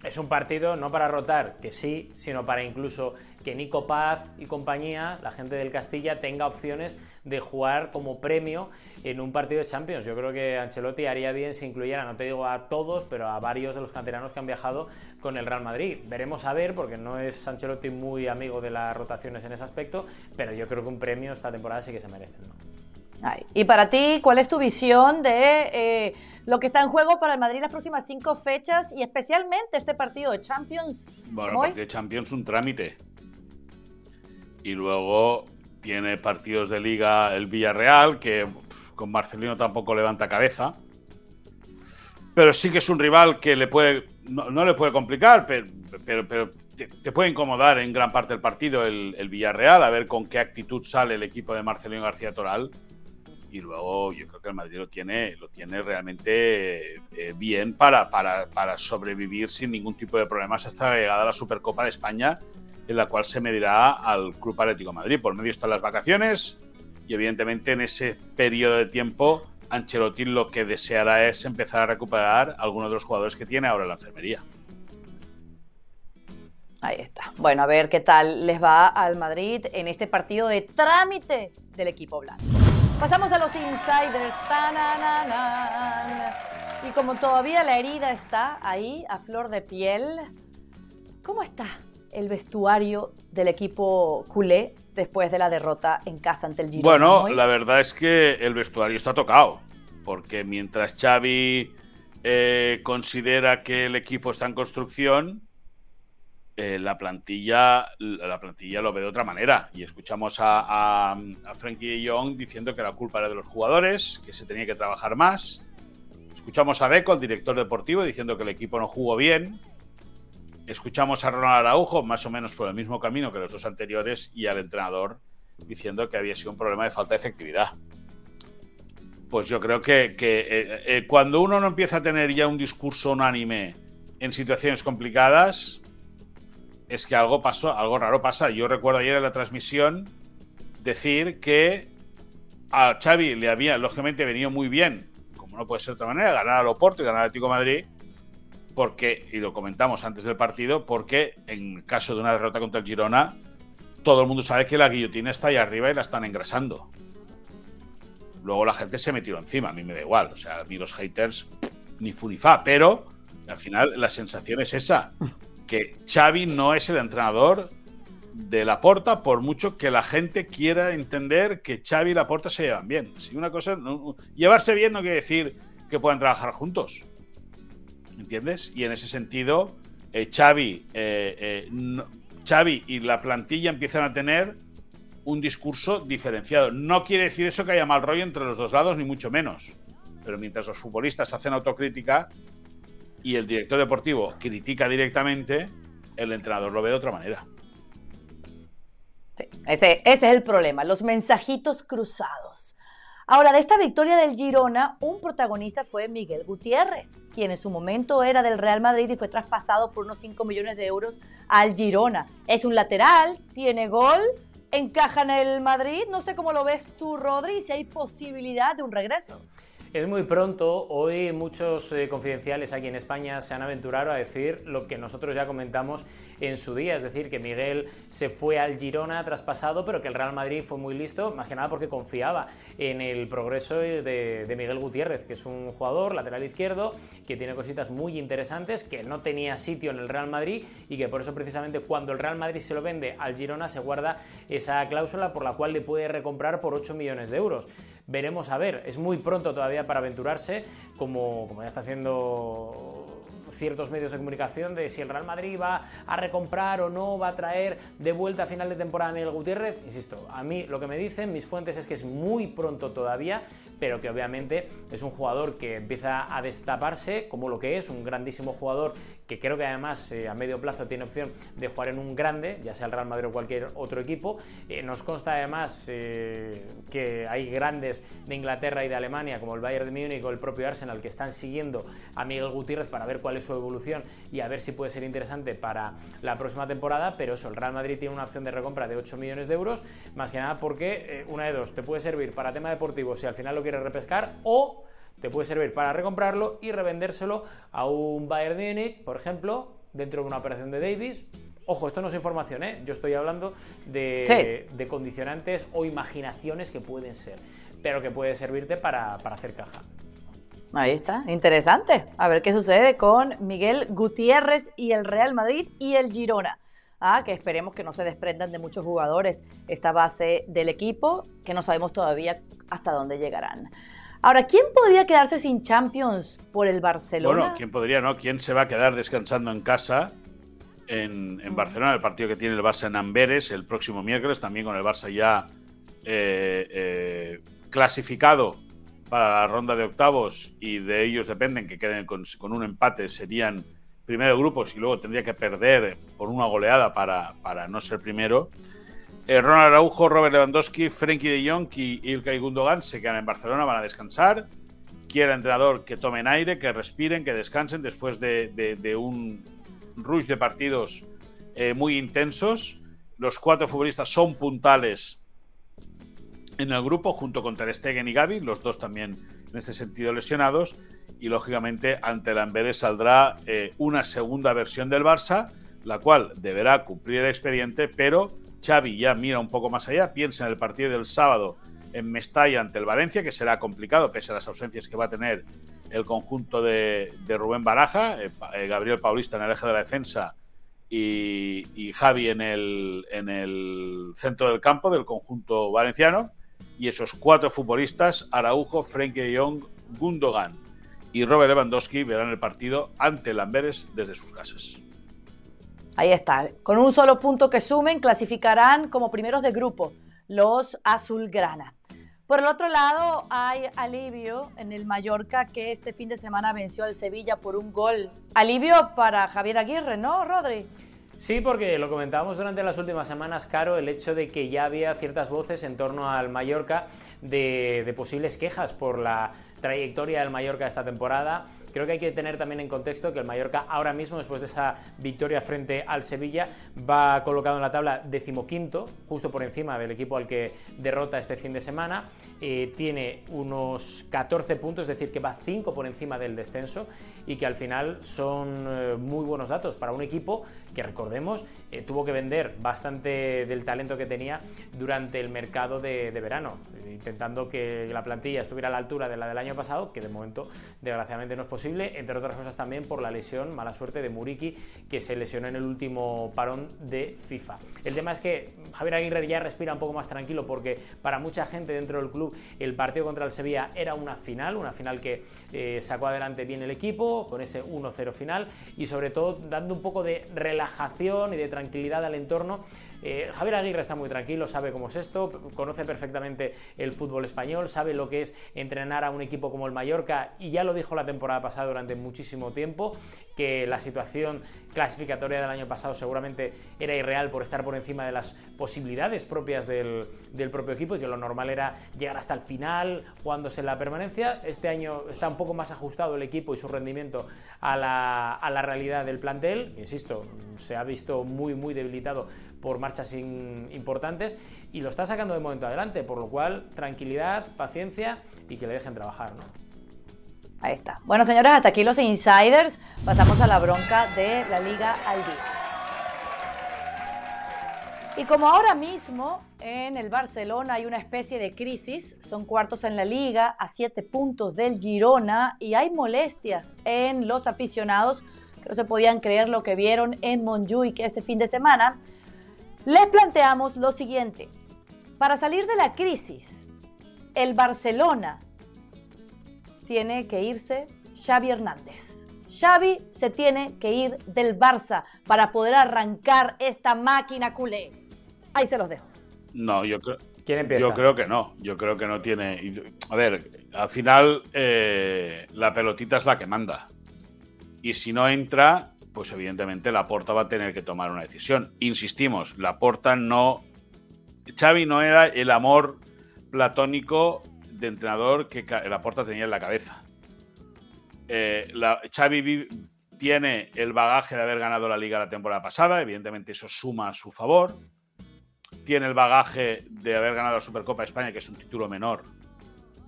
[0.05, 4.45] Es un partido no para rotar, que sí, sino para incluso que Nico Paz y
[4.45, 8.69] compañía, la gente del Castilla, tenga opciones de jugar como premio
[9.05, 10.05] en un partido de Champions.
[10.05, 13.41] Yo creo que Ancelotti haría bien si incluyera, no te digo a todos, pero a
[13.41, 14.89] varios de los canteranos que han viajado
[15.21, 15.99] con el Real Madrid.
[16.07, 20.07] Veremos a ver, porque no es Ancelotti muy amigo de las rotaciones en ese aspecto,
[20.37, 22.37] pero yo creo que un premio esta temporada sí que se merece.
[23.55, 25.71] Y para ti, ¿cuál es tu visión de...
[25.73, 26.15] Eh,
[26.47, 29.95] lo que está en juego para el Madrid las próximas cinco fechas y especialmente este
[29.95, 31.07] partido de Champions.
[31.27, 32.97] Bueno, de Champions un trámite.
[34.63, 35.45] Y luego
[35.81, 38.47] tiene partidos de liga el Villarreal, que
[38.95, 40.77] con Marcelino tampoco levanta cabeza.
[42.35, 45.67] Pero sí que es un rival que le puede, no, le puede complicar, pero,
[46.05, 50.27] pero, te, puede incomodar en gran parte del partido el, el Villarreal, a ver con
[50.27, 52.71] qué actitud sale el equipo de Marcelino García Toral
[53.51, 58.11] y luego yo creo que el Madrid lo tiene, lo tiene realmente eh, bien para,
[58.11, 62.41] para, sobrevivir sin ningún tipo de problemas hasta la llegada a la Supercopa de España,
[62.89, 65.21] en la cual se medirá al Club Atlético Madrid.
[65.21, 66.59] Por medio están las vacaciones
[67.09, 72.57] y evidentemente en ese periodo de tiempo Ancelotti lo que deseará es empezar a recuperar
[72.59, 74.43] algunos de los jugadores que tiene ahora en la enfermería.
[76.81, 77.33] Ahí está.
[77.39, 81.89] Bueno, a ver qué tal les va al Madrid en este partido de trámite del
[81.89, 82.45] equipo blanco.
[82.99, 84.35] Pasamos a los insiders.
[86.89, 90.19] Y como todavía la herida está ahí, a flor de piel,
[91.23, 91.67] ¿cómo está
[92.11, 97.07] el vestuario del equipo culé después de la derrota en casa ante el Girona?
[97.07, 99.61] Bueno, la verdad es que el vestuario está tocado,
[100.05, 101.71] porque mientras Xavi
[102.25, 105.46] eh, considera que el equipo está en construcción,
[106.59, 111.15] eh, la plantilla la plantilla lo ve de otra manera y escuchamos a,
[111.55, 114.75] Frankie de Jong diciendo que la culpa era de los jugadores, que se tenía que
[114.75, 115.63] trabajar más.
[116.35, 119.61] Escuchamos a Deco, el director deportivo, diciendo que el equipo no jugó bien.
[120.67, 124.31] Escuchamos a Ronald Araujo, más o menos por el mismo camino que los dos anteriores,
[124.35, 125.19] y al entrenador
[125.59, 127.75] diciendo que había sido un problema de falta de efectividad.
[129.29, 132.57] Pues yo creo que, que eh, eh, cuando uno no empieza a tener ya un
[132.57, 133.75] discurso unánime
[134.21, 135.83] en situaciones complicadas,
[136.89, 138.51] es que algo pasó, algo raro pasa.
[138.51, 140.09] Yo recuerdo ayer en la transmisión
[140.83, 141.89] decir que
[142.71, 146.33] a Xavi le había, lógicamente, venido muy bien, como no puede ser de otra manera,
[146.33, 147.85] ganar al Oporto y ganar al Atlético de Madrid,
[148.75, 152.87] porque, y lo comentamos antes del partido, porque en caso de una derrota contra el
[152.87, 153.35] Girona,
[154.03, 156.91] todo el mundo sabe que la guillotina está ahí arriba y la están engrasando.
[158.45, 160.77] Luego la gente se metió encima, a mí me da igual, o sea, a mí
[160.77, 161.49] los haters
[161.99, 163.07] ni fu ni fa, pero
[163.49, 165.13] al final la sensación es esa
[165.67, 167.71] que Xavi no es el entrenador
[168.33, 172.87] de Laporta, por mucho que la gente quiera entender que Xavi y Laporta se llevan
[172.87, 173.13] bien.
[173.19, 175.57] Si una cosa, no, llevarse bien no quiere decir
[175.89, 177.05] que puedan trabajar juntos.
[178.19, 178.73] ¿Entiendes?
[178.75, 179.77] Y en ese sentido,
[180.13, 182.03] eh, Xavi, eh, eh,
[182.47, 184.57] Xavi y la plantilla empiezan a tener
[185.25, 186.71] un discurso diferenciado.
[186.71, 189.75] No quiere decir eso que haya mal rollo entre los dos lados, ni mucho menos.
[190.25, 192.29] Pero mientras los futbolistas hacen autocrítica,
[193.27, 195.69] y el director deportivo critica directamente,
[196.17, 197.45] el entrenador lo ve de otra manera.
[199.37, 202.77] Sí, ese, es el problema, los mensajitos cruzados.
[203.27, 208.23] Ahora, de esta victoria del Girona, un protagonista fue Miguel Gutiérrez, quien en su momento
[208.23, 212.29] era del Real Madrid y fue traspasado por unos 5 millones de euros al Girona.
[212.47, 214.21] Es un lateral, tiene gol,
[214.71, 216.05] encaja en el Madrid.
[216.09, 219.41] No sé cómo lo ves tú, Rodri, si hay posibilidad de un regreso.
[219.93, 224.63] Es muy pronto, hoy muchos eh, confidenciales aquí en España se han aventurado a decir
[224.67, 226.05] lo que nosotros ya comentamos
[226.41, 230.15] en su día, es decir, que Miguel se fue al Girona traspasado, pero que el
[230.15, 234.57] Real Madrid fue muy listo, más que nada porque confiaba en el progreso de, de
[234.57, 236.93] Miguel Gutiérrez, que es un jugador lateral izquierdo
[237.27, 241.09] que tiene cositas muy interesantes, que no tenía sitio en el Real Madrid y que
[241.09, 244.19] por eso precisamente cuando el Real Madrid se lo vende al Girona se guarda
[244.49, 247.69] esa cláusula por la cual le puede recomprar por 8 millones de euros.
[248.07, 250.65] Veremos a ver, es muy pronto todavía para aventurarse,
[250.97, 253.07] como, como ya está haciendo
[253.51, 257.29] ciertos medios de comunicación de si el Real Madrid va a recomprar o no, va
[257.29, 259.79] a traer de vuelta a final de temporada a Miguel Gutiérrez.
[259.85, 263.43] Insisto, a mí lo que me dicen mis fuentes es que es muy pronto todavía,
[263.79, 268.05] pero que obviamente es un jugador que empieza a destaparse como lo que es, un
[268.05, 268.95] grandísimo jugador
[269.27, 272.61] que creo que además eh, a medio plazo tiene opción de jugar en un grande,
[272.63, 274.39] ya sea el Real Madrid o cualquier otro equipo.
[274.69, 279.61] Eh, nos consta además eh, que hay grandes de Inglaterra y de Alemania, como el
[279.61, 281.85] Bayern de Múnich o el propio Arsenal, que están siguiendo
[282.15, 285.03] a Miguel Gutiérrez para ver cuál es su evolución y a ver si puede ser
[285.03, 288.87] interesante para la próxima temporada, pero eso, el Real Madrid tiene una opción de recompra
[288.87, 289.83] de 8 millones de euros,
[290.15, 293.35] más que nada porque una de dos, te puede servir para tema deportivo si al
[293.35, 294.85] final lo quieres repescar o
[295.21, 300.29] te puede servir para recomprarlo y revendérselo a un Bayern Munich, por ejemplo, dentro de
[300.29, 301.25] una operación de Davis.
[301.67, 302.83] Ojo, esto no es información, ¿eh?
[302.85, 303.55] yo estoy hablando
[303.87, 304.77] de, sí.
[304.77, 307.41] de condicionantes o imaginaciones que pueden ser,
[307.83, 309.83] pero que puede servirte para, para hacer caja.
[310.73, 312.05] Ahí está, interesante.
[312.19, 316.61] A ver qué sucede con Miguel Gutiérrez y el Real Madrid y el Girona.
[317.01, 321.53] Ah, que esperemos que no se desprendan de muchos jugadores esta base del equipo, que
[321.53, 323.71] no sabemos todavía hasta dónde llegarán.
[324.23, 327.39] Ahora, ¿quién podría quedarse sin Champions por el Barcelona?
[327.39, 328.17] Bueno, ¿quién podría, no?
[328.17, 330.11] ¿Quién se va a quedar descansando en casa
[330.89, 331.95] en, en Barcelona?
[331.95, 335.13] El partido que tiene el Barça en Amberes el próximo miércoles, también con el Barça
[335.13, 335.47] ya
[336.05, 338.57] eh, eh, clasificado
[339.09, 343.09] para la ronda de octavos y de ellos dependen que queden con, con un empate,
[343.09, 343.65] serían
[344.05, 348.51] primero grupos y luego tendría que perder por una goleada para, para no ser primero.
[349.29, 353.65] Eh, Ronald Araujo, Robert Lewandowski, Frenkie de Jong y Ilkay Gundogan se quedan en Barcelona,
[353.65, 354.47] van a descansar.
[355.09, 359.45] Quiere el entrenador que tomen aire, que respiren, que descansen después de, un
[359.97, 361.05] rush de partidos
[361.57, 362.81] eh, muy intensos.
[363.19, 365.21] Los cuatro futbolistas son puntales
[366.59, 369.17] en el grupo, junto con Ter Stegen y Gavi, los dos también
[369.51, 370.77] en este sentido lesionados.
[371.19, 375.51] Y lógicamente ante el Amberes saldrá eh, una segunda versión del Barça,
[375.83, 380.45] la cual deberá cumplir el expediente, pero Xavi ya mira un poco más allá, piensa
[380.45, 381.57] en el partido del sábado
[381.93, 385.11] en Mestalla ante el Valencia, que será complicado pese a las ausencias que va a
[385.11, 385.45] tener
[385.91, 390.35] el conjunto de, Rubén Baraja, eh, eh, Gabriel Paulista en el eje de la defensa
[390.91, 396.33] y, Javi en el, en el centro del campo del conjunto valenciano.
[396.79, 399.65] Y esos cuatro futbolistas, Araujo, Frenkie de Jong,
[399.99, 400.53] Gundogan
[401.13, 404.77] y Robert Lewandowski, verán el partido ante el Amberes desde sus casas.
[405.97, 406.51] Ahí está.
[406.63, 409.95] Con un solo punto que sumen, clasificarán como primeros de grupo
[410.29, 411.75] los azulgrana.
[412.27, 416.85] Por el otro lado, hay alivio en el Mallorca que este fin de semana venció
[416.85, 418.11] al Sevilla por un gol.
[418.35, 420.67] Alivio para Javier Aguirre, ¿no, Rodri?
[421.19, 424.95] Sí, porque lo comentábamos durante las últimas semanas, Caro, el hecho de que ya había
[424.97, 426.89] ciertas voces en torno al Mallorca
[427.23, 429.31] de, de posibles quejas por la
[429.61, 433.27] trayectoria del Mallorca esta temporada Creo que hay que tener también en contexto que el
[433.27, 436.49] Mallorca ahora mismo, después de esa victoria frente al Sevilla,
[436.89, 441.37] va colocado en la tabla decimoquinto, justo por encima del equipo al que derrota este
[441.37, 442.09] fin de semana.
[442.41, 446.87] Eh, tiene unos 14 puntos, es decir, que va 5 por encima del descenso
[447.27, 451.83] y que al final son eh, muy buenos datos para un equipo que, recordemos, eh,
[451.83, 454.41] tuvo que vender bastante del talento que tenía
[454.79, 459.29] durante el mercado de, verano, intentando que la plantilla estuviera a la altura de la
[459.29, 460.49] del año pasado, que de momento,
[460.81, 464.57] desgraciadamente, no es posible entre otras cosas también por la lesión, mala suerte de Muriki,
[464.89, 467.59] que se lesionó en el último parón de FIFA.
[467.85, 471.47] El tema es que Javier Aguirre ya respira un poco más tranquilo porque para mucha
[471.47, 475.25] gente dentro del club el partido contra el Sevilla era una final, una final que
[475.53, 479.83] eh, sacó adelante bien el equipo con ese 1-0 final y sobre todo dando un
[479.83, 481.66] poco de relajación y de tranquilidad
[482.05, 482.65] al entorno
[483.03, 487.69] eh, Javier Aguirre está muy tranquilo, sabe cómo es esto, conoce perfectamente el fútbol español,
[487.69, 490.95] sabe lo que es entrenar a un equipo como el Mallorca y ya lo dijo
[490.95, 492.97] la temporada pasada durante muchísimo tiempo,
[493.37, 498.13] que la situación clasificatoria del año pasado seguramente era irreal por estar por encima de
[498.13, 500.09] las posibilidades propias del,
[500.51, 504.41] propio equipo y que lo normal era llegar hasta el final jugándose la permanencia.
[504.45, 507.27] Este año está un poco más ajustado el equipo y su rendimiento
[507.61, 510.25] a la, a la realidad del plantel, insisto,
[510.57, 512.29] se ha visto muy muy debilitado
[512.61, 514.39] por marchas importantes
[514.73, 518.75] y lo está sacando de momento adelante, por lo cual tranquilidad, paciencia y que le
[518.75, 519.33] dejen trabajar.
[519.35, 519.43] ¿no?
[520.61, 521.01] Ahí está.
[521.05, 522.79] Bueno, señores, hasta aquí los insiders.
[523.05, 525.57] Pasamos a la bronca de la Liga al día.
[528.19, 532.97] Y como ahora mismo en el Barcelona hay una especie de crisis, son cuartos en
[532.97, 538.23] la liga, a siete puntos del Girona y hay molestias en los aficionados
[538.63, 541.99] que no se podían creer lo que vieron en Montjuic este fin de semana
[542.87, 544.49] les planteamos lo siguiente.
[545.19, 546.67] Para salir de la crisis,
[547.35, 548.41] el Barcelona
[549.87, 552.27] tiene que irse Xavi Hernández.
[552.49, 557.93] Xavi se tiene que ir del Barça para poder arrancar esta máquina culé.
[558.55, 559.05] Ahí se los dejo.
[559.53, 560.19] No, yo creo,
[560.79, 561.55] yo creo que no.
[561.59, 562.93] Yo creo que no tiene.
[563.11, 566.89] A ver, al final eh, la pelotita es la que manda.
[567.83, 571.73] Y si no entra, pues evidentemente la Porta va a tener que tomar una decisión.
[571.81, 573.65] Insistimos, la Porta no.
[574.55, 575.99] Xavi no era el amor
[576.51, 580.03] platónico de entrenador que la Porta tenía en la cabeza.
[581.29, 582.69] Eh, la, Xavi
[583.19, 587.15] tiene el bagaje de haber ganado la liga la temporada pasada, evidentemente eso suma a
[587.15, 587.75] su favor.
[588.85, 592.23] Tiene el bagaje de haber ganado la Supercopa de España, que es un título menor,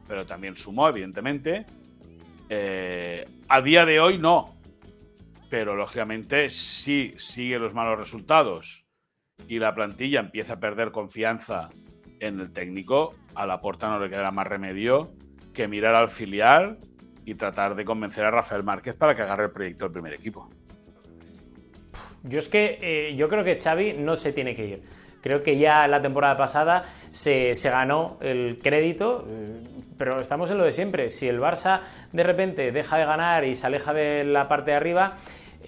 [0.06, 1.66] pero también sumó, evidentemente.
[2.48, 4.57] Eh, a día de hoy no,
[5.50, 8.86] pero lógicamente si sigue los malos resultados
[9.46, 11.70] y la plantilla empieza a perder confianza
[12.20, 15.12] en el técnico, a la puerta no le quedará más remedio
[15.54, 16.78] que mirar al filial
[17.24, 20.48] y tratar de convencer a Rafael Márquez para que agarre el proyecto del primer equipo.
[22.24, 24.82] Yo es que eh, yo creo que Xavi no se tiene que ir.
[25.22, 29.60] Creo que ya la temporada pasada se, se, ganó el crédito, eh,
[29.96, 31.10] pero estamos en lo de siempre.
[31.10, 31.80] Si el Barça
[32.12, 35.16] de repente deja de ganar y se aleja de la parte de arriba,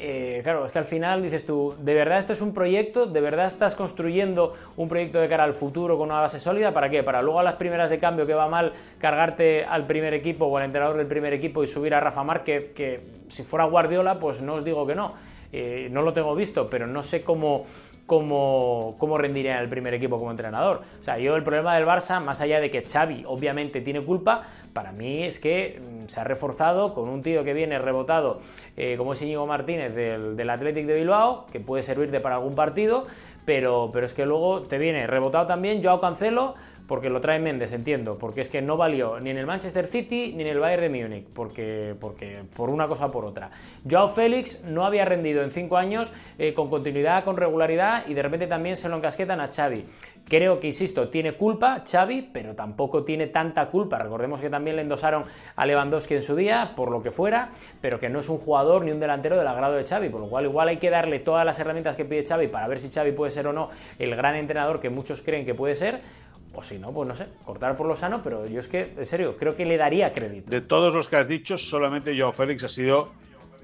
[0.02, 3.04] eh, claro, es que al final dices tú, ¿de verdad esto es un proyecto?
[3.04, 6.72] ¿De verdad estás construyendo un proyecto de cara al futuro con una base sólida?
[6.72, 7.02] ¿Para qué?
[7.02, 10.56] ¿Para luego a las primeras de cambio que va mal cargarte al primer equipo o
[10.56, 14.40] al entrenador del primer equipo y subir a Rafa Márquez, que si fuera Guardiola, pues
[14.40, 15.12] no os digo que no.
[15.52, 17.64] Eh, no lo tengo visto, pero no sé cómo,
[18.10, 20.80] cómo, cómo rendiría en el primer equipo como entrenador.
[21.00, 24.42] O sea, yo el problema del Barça, más allá de que Xavi obviamente tiene culpa,
[24.72, 28.40] para mí es que mm, se ha reforzado con un tío que viene rebotado
[28.76, 32.56] eh, como es Íñigo Martínez del, del Athletic de Bilbao, que puede servirte para algún
[32.56, 33.06] partido,
[33.44, 36.56] pero, pero es que luego te viene rebotado también Joao Cancelo,
[36.90, 40.32] porque lo trae Méndez, entiendo, porque es que no valió ni en el Manchester City
[40.34, 43.52] ni en el Bayern de Múnich, porque, porque por una cosa o por otra.
[43.88, 48.22] Joao Félix no había rendido en cinco años eh, con continuidad, con regularidad y de
[48.22, 49.86] repente también se lo encasquetan a Xavi.
[50.28, 53.98] Creo que, insisto, tiene culpa Xavi, pero tampoco tiene tanta culpa.
[53.98, 55.24] Recordemos que también le endosaron
[55.56, 57.50] a Lewandowski en su día, por lo que fuera,
[57.80, 60.28] pero que no es un jugador ni un delantero del agrado de Xavi, por lo
[60.28, 63.12] cual igual hay que darle todas las herramientas que pide Xavi para ver si Xavi
[63.12, 66.00] puede ser o no el gran entrenador que muchos creen que puede ser,
[66.54, 69.06] o si no, pues no sé, cortar por lo sano, pero yo es que, en
[69.06, 70.50] serio, creo que le daría crédito.
[70.50, 73.12] De todos los que has dicho, solamente Joao Félix ha sido,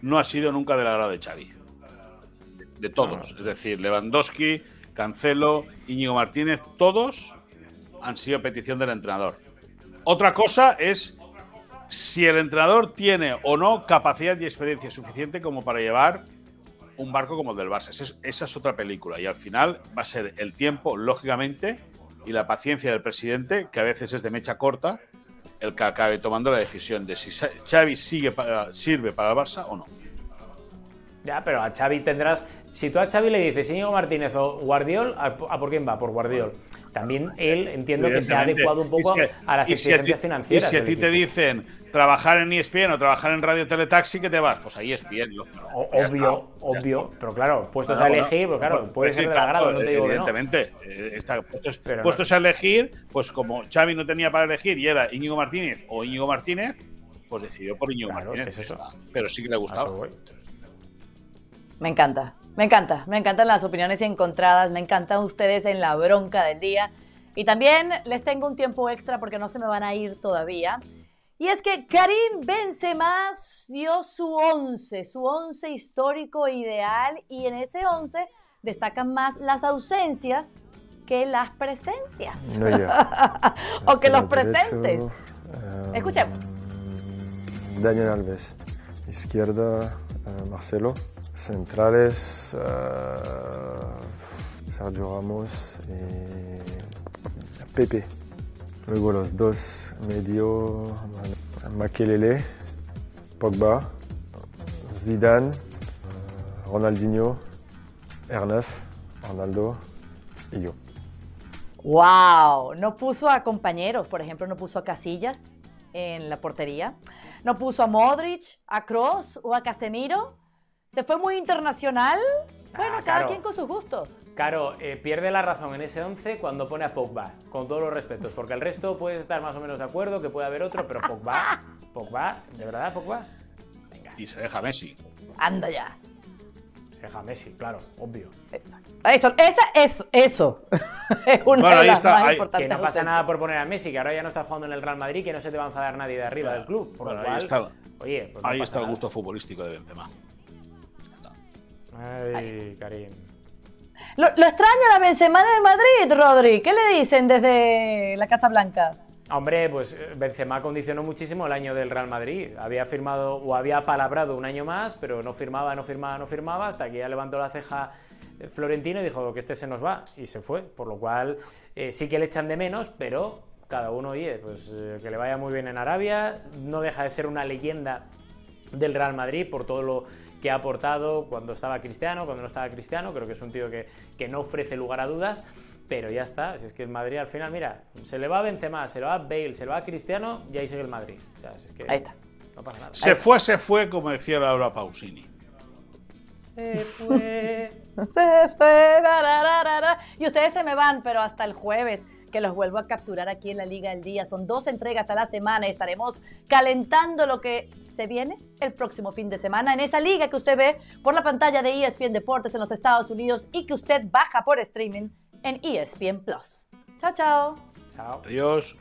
[0.03, 1.53] no ha sido nunca del agrado de Xavi.
[2.79, 3.35] De todos.
[3.39, 4.63] Es decir, Lewandowski,
[4.95, 7.37] Cancelo, Íñigo Martínez, todos
[8.03, 9.39] han sido petición del entrenador.
[10.05, 11.19] Otra cosa es
[11.89, 16.25] si el entrenador tiene o no capacidad y experiencia suficiente como para llevar
[16.97, 17.89] un barco como el del Barça.
[18.23, 19.21] Esa es, otra película.
[19.21, 21.79] Y al final va a ser el tiempo, lógicamente,
[22.27, 25.01] y la paciencia del presidente, que a veces es de mecha corta,
[25.61, 28.35] el que acabe tomando la decisión de si Xavi sigue
[28.73, 29.87] sirve para el Barça o no.
[31.25, 32.47] Ya, pero a Xavi tendrás.
[32.71, 35.99] Si tú a Xavi le dices Íñigo Martínez o Guardiol, ¿a, por quién va?
[35.99, 36.53] Por Guardiol.
[36.97, 40.67] También él entiendo que se ha adecuado un poco a las exigencias financieras.
[40.67, 44.31] Y si a ti te dicen trabajar en ESPN o trabajar en Radio Teletaxi, ¿qué
[44.31, 44.61] te vas?
[44.61, 45.31] Pues ahí ESPN.
[45.75, 47.13] obvio, obvio.
[47.21, 50.73] Pero claro, puestos a elegir, pues claro, puede ser del agrado, no te digo Evidentemente.
[50.87, 55.13] Eh, está, puestos, puestos a elegir, pues como Xavi no tenía para elegir y era
[55.13, 56.77] Íñigo Martínez o Íñigo Martínez,
[57.29, 58.57] pues decidió por Íñigo Martínez.
[58.57, 58.79] eso.
[59.13, 60.09] Pero sí que le gustaba.
[61.79, 66.45] Me encanta, me encanta, me encantan las opiniones encontradas, me encantan ustedes en la bronca
[66.45, 66.91] del día.
[67.35, 70.81] Y también les tengo un tiempo extra porque no se me van a ir todavía.
[71.39, 73.33] Y es que Karim Benzema
[73.69, 78.27] dio su 11, su 11 histórico ideal y en ese 11
[78.63, 80.59] destacan más las ausencias
[81.05, 82.37] que las presencias.
[83.87, 85.03] o que los presentes.
[85.03, 86.41] Eh, Escuchemos.
[87.83, 88.55] Daniel Alves,
[89.07, 90.95] izquierda eh, Marcelo,
[91.37, 94.07] centrales uh,
[94.73, 98.05] Sergio Ramos y Pepe.
[98.87, 99.57] Luego los dos
[100.09, 100.95] medio
[101.77, 102.45] Makelele,
[103.39, 103.91] Pogba,
[104.97, 105.51] Zidane,
[106.67, 107.39] Ronaldinho,
[108.29, 108.69] Ernest,
[109.23, 109.77] Ronaldo
[110.53, 110.73] y yo.
[111.83, 112.75] ¡Wow!
[112.75, 115.57] No puso a compañeros, por ejemplo, no puso a Casillas
[115.93, 116.95] en la portería,
[117.45, 120.46] no puso a Modric, a Kroos o a Casemiro
[120.97, 122.19] se fue muy internacional.
[122.75, 124.09] Bueno, ah, cada quien con sus gustos.
[124.35, 127.93] Claro, eh, pierde la razón en ese 11 cuando pone a Pogba, con todos los
[127.93, 130.87] respetos, porque el resto puede estar más o menos de acuerdo, que puede haber otro,
[130.87, 133.27] pero Pogba, Pogba, ¿de verdad Pogba?
[133.91, 134.15] Venga.
[134.17, 134.97] Y se deja Messi.
[135.37, 135.99] Anda ya.
[136.93, 138.31] Se deja Messi, claro, obvio.
[138.51, 138.91] Exacto.
[139.05, 140.65] Eso, esa es eso.
[141.27, 142.69] es una bueno, de las está, más importantes.
[142.71, 144.73] Que no pasa nada por poner a Messi, que ahora ya no está jugando en
[144.73, 146.97] el Real Madrid, que no se te va a enfadar nadie de arriba del club.
[146.97, 150.09] Por lo cual, ahí está, oye, pues ahí está el gusto futbolístico de Benzema.
[151.99, 153.11] Ay, Karim.
[154.17, 156.61] Lo, extraña la Benzema del Madrid, Rodri.
[156.61, 158.97] ¿Qué le dicen desde la Casa Blanca?
[159.31, 162.51] Hombre, pues eh, Benzema condicionó muchísimo el año del Real Madrid.
[162.59, 166.69] Había firmado o había palabrado un año más, pero no firmaba, no firmaba, no firmaba,
[166.69, 167.91] hasta que ya levantó la ceja
[168.39, 170.63] eh, Florentino y dijo que este se nos va y se fue.
[170.63, 171.39] Por lo cual
[171.75, 174.71] eh, sí que le echan de menos, pero cada uno, oye, pues
[175.03, 176.43] que le vaya muy bien en Arabia.
[176.59, 178.05] No deja de ser una leyenda
[178.71, 180.05] del Real Madrid por todo lo
[180.47, 183.13] que ha aportado cuando estaba Cristiano, cuando no estaba Cristiano.
[183.13, 185.43] Creo que es un tío que, que no ofrece lugar a dudas.
[185.89, 188.43] Pero ya está, si es que el Madrid al final, mira, se le va a
[188.43, 190.89] Benzema, se le va a Bale, se le va a Cristiano y ahí sigue el
[190.89, 191.19] Madrid.
[191.89, 192.15] ahí está.
[192.55, 192.91] No pasa nada.
[192.95, 195.27] Se fue, se fue, como decía Laura Pausini.
[196.57, 197.71] Se fue.
[198.15, 199.03] se fue.
[200.19, 203.51] Y ustedes se me van, pero hasta el jueves que los vuelvo a capturar aquí
[203.51, 204.25] en la Liga del Día.
[204.25, 205.67] Son dos entregas a la semana.
[205.67, 210.37] Estaremos calentando lo que se viene el próximo fin de semana en esa liga que
[210.37, 214.07] usted ve por la pantalla de ESPN Deportes en los Estados Unidos y que usted
[214.11, 215.11] baja por streaming
[215.43, 216.67] en ESPN Plus.
[216.99, 217.55] Chao, chao.
[217.95, 218.23] Chao.
[218.25, 218.75] Adiós.